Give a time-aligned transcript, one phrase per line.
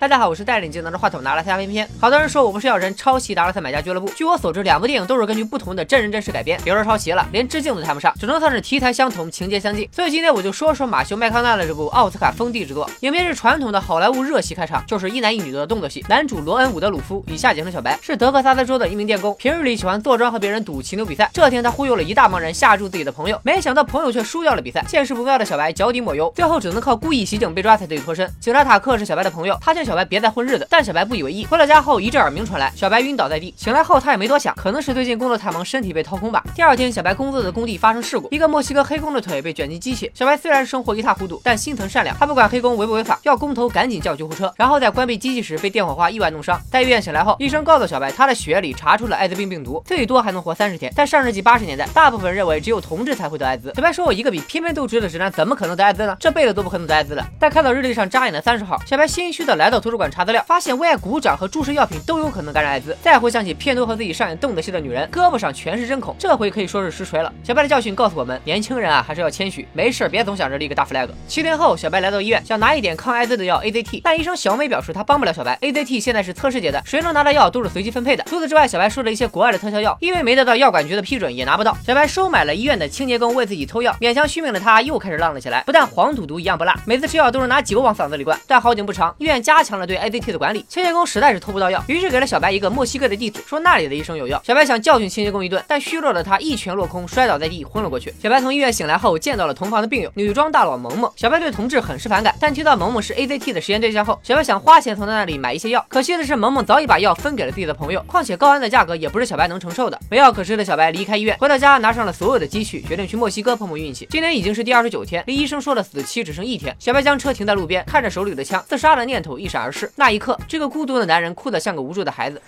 [0.00, 1.88] 大家好，我是带领镜拿着话筒拿了下片片。
[2.00, 4.08] 好多人说我不是要人抄袭达拉斯买家俱乐部。
[4.14, 9.88] 据我所知，两部电影都是根据不同的真人真事改编，别说抄袭了，连致敬都谈不上，只能算是题材相同，情节相近。
[9.90, 12.88] 所以今天我就说说马修麦康纳的这部奥斯卡封地之作。
[13.00, 16.04] 影片是传统的好莱坞热戏开场，就是一男一女的动作戏。
[16.08, 21.28] 男主罗恩·伍德鲁夫（以下简称小白）是德克萨斯州的一名电工，平日里喜欢坐庄和别人赌骑牛比赛。
[21.34, 24.84] 这天他忽悠了一大帮人下注自己的朋友，没想到朋友却输掉了比赛。
[24.86, 28.32] 见势不妙的小白脚底抹油，最后只能靠故意袭警被抓才得以脱身。
[28.38, 30.66] 警察塔克是小白的朋友，他劝小白别再混日子。
[30.68, 31.46] 但小白不以为意。
[31.46, 33.54] 回了家后，一阵耳鸣传来，小白晕倒在地。
[33.56, 36.44] 醒来后，他也没多想，可能是最近工作太忙，身体被掏空吧。
[36.54, 40.10] 第二天，小白工作的工地发生事故，一个墨西哥黑工的腿被卷进机器。
[40.12, 44.52] 小白虽然生活一塌糊涂，但心疼善良，他不管黑工违不违法，要工头赶紧叫救护车。
[44.58, 50.92] 然后在关闭机器时被电火花意外弄伤，在医院醒来后，医生告诉小白，他的血液里查出了艾滋病病毒，最多还能活三十天。
[50.94, 53.72] 但上世纪八十年代，大部分认为只有同志才会得艾滋。
[53.74, 56.16] 小白说：“我一个比偏偏都直的直男，怎么可能得艾滋呢？
[56.20, 61.38] 这辈子都不可能得艾滋的。”在看到日历上扎眼的三十号，小白心虚的来到图书馆查资料，发现为爱鼓掌。
[61.38, 62.96] 和注射药品都有可能感染艾滋。
[63.00, 67.32] 再回想起片头和自己上演动的戏的女人，胳膊上全是针孔，这回可以说是实锤了。
[67.44, 71.08] 小白的教训告诉我们，年轻人啊还是要谦虚，没事别总想着立个大 flag。
[71.28, 75.56] 七天后，小白来到医院，想拿一点抗艾滋的药 AZT，但医生小美表示她帮不了小白。
[75.60, 78.24] AZT 现在是测试阶段，谁能拿到药都是随机分配的。
[78.24, 81.76] 除此之外，小白说了一些国外的特效药，因为没得到药管局的批准，也拿不到。
[81.86, 88.36] 小白收买了医院的清洁工为自己偷药，勉强续命的他又开始浪了起来，不但黄赌毒一样不落，每次吃药都是拿酒往嗓子里灌。
[88.46, 92.08] 但好景不长，医院加强了对 AZT 的管理，清洁工实在是偷不到药，于是。
[92.08, 94.40] 给了小白一个墨西哥的地址，说那里的医生有药。
[94.42, 98.10] 小白想教训清洁工一顿，但虚弱的他一拳落空，摔倒在地，昏了过去。
[98.22, 101.12] 小白从医院醒来后，见到了同房的病友，女装大佬萌萌。
[101.16, 105.84] 小白对同志很是反感，但听到萌萌是 AZT 的实验对象后，小白想花钱从他那里买一些药。
[105.90, 110.00] 可惜的是，萌萌早已把药分给了自己的朋友，况且高安的价格也不是小白能承受的。
[110.10, 114.06] 没药可吃的小白离开医院，回到家拿上了所有的积蓄，决定去墨西哥碰碰运气。
[114.08, 116.74] 今天已经是第二十九天，离医生说的死期只剩一天。
[116.78, 119.90] 小白将车停在路边，看着手里的枪，自杀的念头一闪而是。
[119.96, 122.40] 那一刻，这个孤独的男人哭得像个无助的孩子。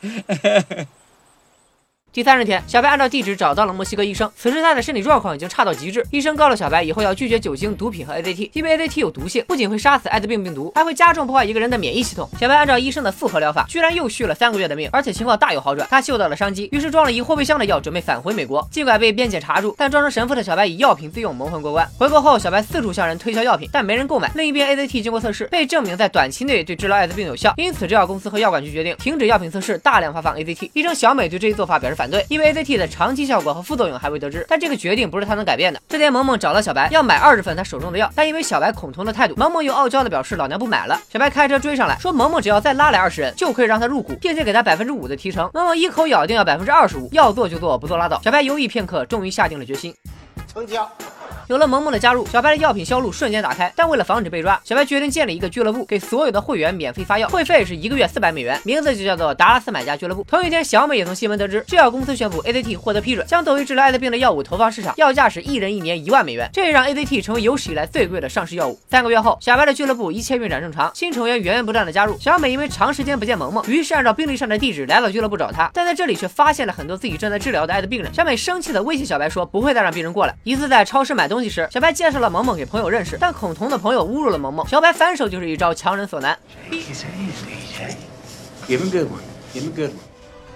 [2.18, 4.28] 第三十天，小白按照地址找到了墨西哥医生。
[4.36, 6.04] 此时他的身体状况已经差到极致。
[6.10, 12.28] 医生告诉小白，以后要拒绝酒精、毒品和 AZT，因为 AZT 有毒性，不仅会杀死艾滋病病毒，还会加重破坏一个人的免疫系统。
[12.40, 15.86] 小白按照医生的复合疗法，居然又续了三个月的命，而且情况大有好转。
[15.88, 18.66] 他嗅到了商机，于是装了一货备箱的药，准备返回美国。
[18.68, 21.88] 尽管被边检查住，但装成神父的小白以药品自用蒙混过关。
[22.00, 24.28] 回国后，小白四处向人推销药品，但没人购买。
[24.34, 30.70] 另一边，AZT 经过测试，被证明在短期内对治疗艾滋病有效，因此制药公司和药管局决定停止药品测试，大量发放 AZT。
[30.72, 35.80] 医生小美对这一做法表示反对，因为 AZT 的长期效果和副作用还未得知，但这个决定不是他能改变的。
[35.88, 41.00] 这天，萌萌找了小白，要买二十份他手中的药，但因为小白恐同的态度，萌萌又傲娇的表示老娘不买了。
[41.12, 45.50] 小白开车追上来，说萌萌只要再拉来二十人，就可以让他入股，并且给他百分之五的提成。
[45.52, 48.20] 萌萌一口咬定要百分之二十五，要做就做，不做拉倒。
[48.22, 49.94] 小白犹豫片刻，终于下定了决心，
[50.52, 50.90] 成交。
[51.48, 53.72] 有了萌萌的加入，小白的药品销路瞬间打开。
[53.74, 60.22] 但为了防止被抓，小白决定建立一个俱乐部，给所有的会员免费发药，会费是一个月四百美元，名字就叫做达拉斯买家俱乐部。
[60.24, 68.78] 同一天，小美也从新闻得知，制药公司宣布 AZT 获得批准，将作为治疗艾滋病的药物投放市场，药价是一人一年一万美元，这也让 AZT 成为有史以来最贵的上市药物。
[68.90, 72.18] 三个月后，小白的俱乐部一切运转正常，新成员源源不断的加入。
[72.20, 78.12] 小美因为长时间不见萌萌，于是按照病历上的地址来到俱乐部找他，但在这里却发现了很多自己正在治疗的艾滋病人。
[78.12, 80.34] 小美生气的威胁小白说，不会再让病人过来。
[80.44, 82.18] 一次在超市买东西东西时，小白介绍。
[82.18, 86.36] 了萌萌给朋友认识，但孔童的朋友侮辱了萌萌，小白反手就是一招强人所难。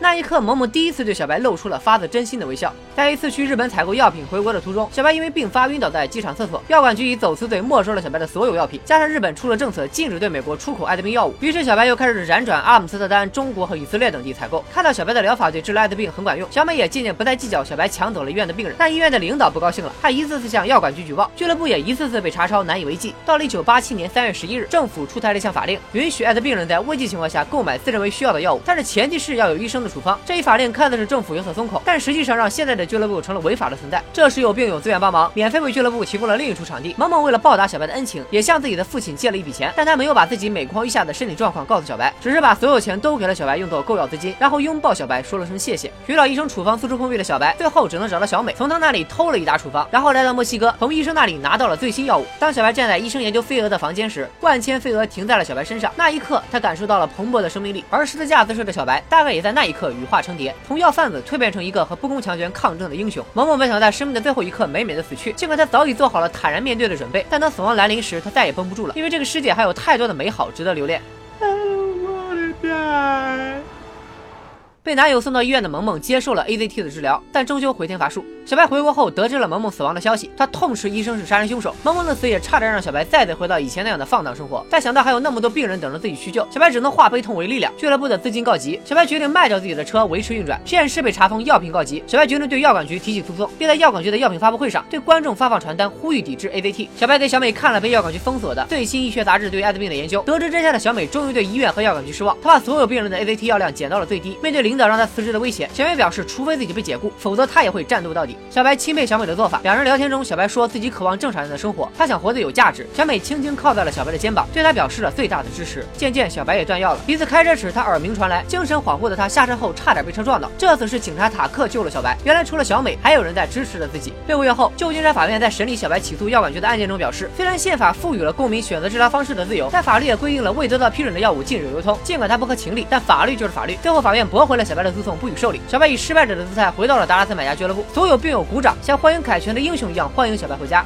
[0.03, 2.75] 那一刻，萌萌第一次对小白露出了发自真心的微笑。
[2.97, 8.81] 在一次去日本采购药品回国的途中，小白因为病发晕倒在机场厕所，药管局以走私罪没收了小白的所有药品。
[8.85, 14.65] 加上日本出了政策，禁止对美国出口艾滋病药物，于是小白又开始辗转阿姆斯特丹、中国和以色列等地采购。
[14.75, 18.75] 看到小白的疗法对治疗艾滋病很管用，小美也渐渐不再计较小白抢走了医院的病人。
[18.77, 23.15] 但医院的领导不高兴了，他一次次向药管局举报，俱乐部也一次次被查抄，难以为继。
[23.25, 30.19] 到了1987年3月11日，政府出台了一项法令，允许艾滋病人在危急情况下购买自认为需要的药物，但是前提是要有医生的处方。
[30.25, 30.73] 这一法令。
[30.73, 34.03] 看似是政府有所松口，但实际上让现在的俱乐部成了违法的存在。
[34.13, 36.95] 这时有病友自愿帮忙，免费为俱乐部提供了另一处场地。
[36.97, 45.93] 萌萌为了报答小白的恩情，也向自己的父亲借了一笔钱，但他没有把自己每况愈下的身体状况告诉小白，只是把所有钱都给了小白用作购药资金，然后拥抱小白说了声谢谢。
[46.07, 52.25] 寻找医生处方四处碰壁的小白，最后只能找到小美，从她那里偷了一沓处方，然后来到墨西哥，从医生那里拿到了最新药物。
[52.39, 57.85] 当小白站在医生研究飞蛾的房间时，万千飞蛾停在了小白身上，那一刻他感受到了蓬勃的生命力。
[57.91, 61.43] 而十字架姿势的小白，大概也在那一刻羽化成蝶，从药贩子蜕。
[61.43, 63.25] 变成一个和不公强权抗争的英雄。
[63.35, 71.03] 萌萌本想在生命的最后一刻美美的死去，尽管他早已做好了坦然面对的准备，但当死亡来临时，他再也绷不住了，因为这个世界还有太多的美好值得留恋。
[74.85, 78.25] 被男友送到医院的萌萌接受了 AZT 的治疗，但终究回天乏术。
[78.45, 81.75] 小白回国后得知了萌萌死亡的消息，他痛斥医生是杀人凶手。
[81.85, 84.65] 萌萌的死也差点让小白再次回到以前那样的放荡生活。
[84.69, 87.73] 但想到还有那么多病人等着自己去救，小白只能化悲痛为力量。
[87.77, 90.61] 俱乐部的资金告急，小白决定卖掉自己的车维持运转。
[90.65, 96.89] 实验室被查封，药品告急，小白决定对药管局提起诉讼，并在药管局的药品发布会上对观众发放传单，呼吁抵制 AZT。
[96.97, 102.37] 小白给小美看了被药管局封锁的最新医学杂志对艾滋病的研究，得知真相的小美终于对医院和药管局失望。
[102.43, 104.37] 她把所有病人的 AZT 药量减到了最低。
[104.43, 108.32] 面对领导让她辞职的威胁，小美表示，除非自己被解雇，否则她也会战斗到底。
[108.51, 109.61] 小白钦佩小美的做法。
[109.63, 112.87] 两人聊天中，小白说自己渴望正常人的生活，他想活得有价值。
[112.95, 115.85] 小美轻轻靠在了小白的肩膀，对他表示了最大的支持。
[115.97, 117.01] 渐渐，小白也断药了。
[117.07, 120.51] 一次开车时，他耳鸣传来，精神恍惚的他下车后差点被车撞到。
[120.59, 122.17] 这次是警察塔克救了小白。
[122.25, 124.13] 原来除了小美，还有人在支持着自己。
[124.27, 131.99] 六个月后，旧金山法院在审理小白起诉药管局的案件中表示，虽然宪法赋予了公民选择治疗方式的自由，但法律也规定了未得到批准的药物禁止流通。
[132.05, 133.77] 尽管它不合情理，但法律就是法律。
[133.83, 135.61] 最后，法院驳回了小白的诉讼，不予受理。
[135.69, 140.85] 小白以失败者的姿态回到了达拉斯买家俱乐部，所有病友鼓掌，像欢迎凯旋的英雄一样欢迎小白回家。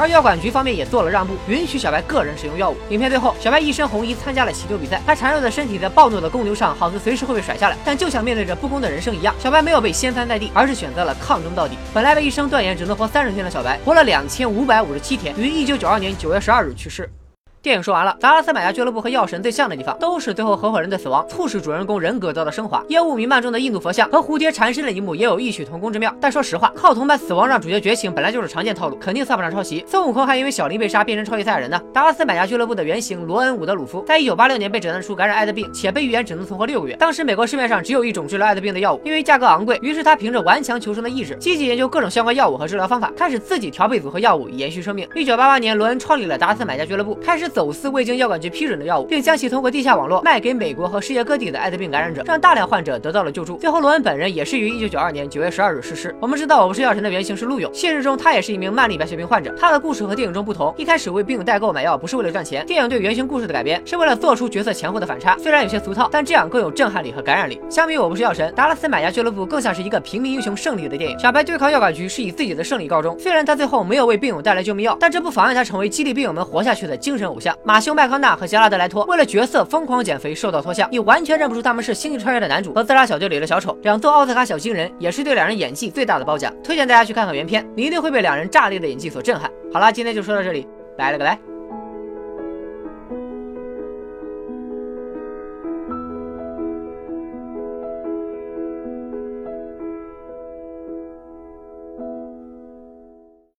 [0.00, 2.76] 而药管局方面也做了让步，允许小白个人使用药物。
[2.90, 7.76] 影片最后，小白一身红衣参加了骑球比赛，他孱弱的身体在暴怒的公牛上，好似随时会被甩下来。
[7.84, 11.76] 但就像面对着不公的人生一样，小白没有被掀翻在地，而是选择了抗争到底。
[11.92, 17.10] 本来被医生断言只能活三十天的小白，活了两千五百五十七天，于一九九二年九月十二日去世。
[17.60, 22.84] 电影说完了，达拉斯买家俱乐部和药神最像的地方，都是最后合伙人的死亡促使主人公人格得到升华。
[22.88, 26.14] 烟雾弥漫中的印度佛像和蝴蝶缠身的一幕也有异曲同工之妙。
[26.20, 29.84] 但说实话，靠同伴死亡让主角觉醒本来就是常见套路，肯定算不上抄袭。
[29.88, 31.80] 孙悟空还因为小林被杀变成超级赛亚人呢。
[31.92, 36.94] 达拉斯买家俱乐部的原型罗恩·伍德鲁夫，在一九八六年被诊断出感染艾滋病，且被预言只能存活六个月。
[36.94, 45.08] 当时美国市面上只有一种治疗艾滋病的药物，因为价格昂贵，于是他凭着顽强求生的意志，积极研究各种相关药物和治疗方法，开始自己调配组合药物延续生命。
[45.16, 48.38] 一九八八年，罗恩创立了达拉斯买家俱乐部，开始走私未经药管。
[48.38, 53.56] 局批准的药物，并将其通过地下网络卖给美国和世界各地的艾滋病感染者，让大量患者得到了救助。
[53.56, 56.14] 最后，罗恩本人也是于一九九二年九月十二日逝世。
[56.20, 59.52] 我们知道，我不是药神的原型是陆勇，现实中他也是一名慢粒白血病患者。
[59.58, 65.36] 他的故事和电影中不同，一开始为病友代购买药不是为了赚钱，电影对原型故事的改编是为了做出角色前后的反差。
[65.38, 67.60] 虽然有些俗套，但这样更有震撼力和感染力。
[67.68, 71.18] 相比《我不是药神》，达拉斯买家俱乐部更像是一个平民英雄胜利的电影。
[71.18, 73.18] 小白对抗药管局是以自己的胜利告终。
[73.18, 77.56] 虽然他最后没有为病友带来救命药，但这不妨碍他成为激励病友们活下去的精神偶像。
[77.64, 79.04] 马修·麦康纳和杰拉德·莱托。
[79.04, 83.78] 为了角色疯狂减肥，瘦到脱相，你完全认不出他们是《星际穿越》的男主和《自杀小队》里的小丑。
[83.82, 86.52] 两座奥斯卡小金人，也是对两人演技最大的褒奖。
[86.64, 89.48] 推荐大家去看看原片，你一定会被两人炸裂的演技所震撼。
[89.72, 91.47] 好了，今天就说到这里，拜了个拜。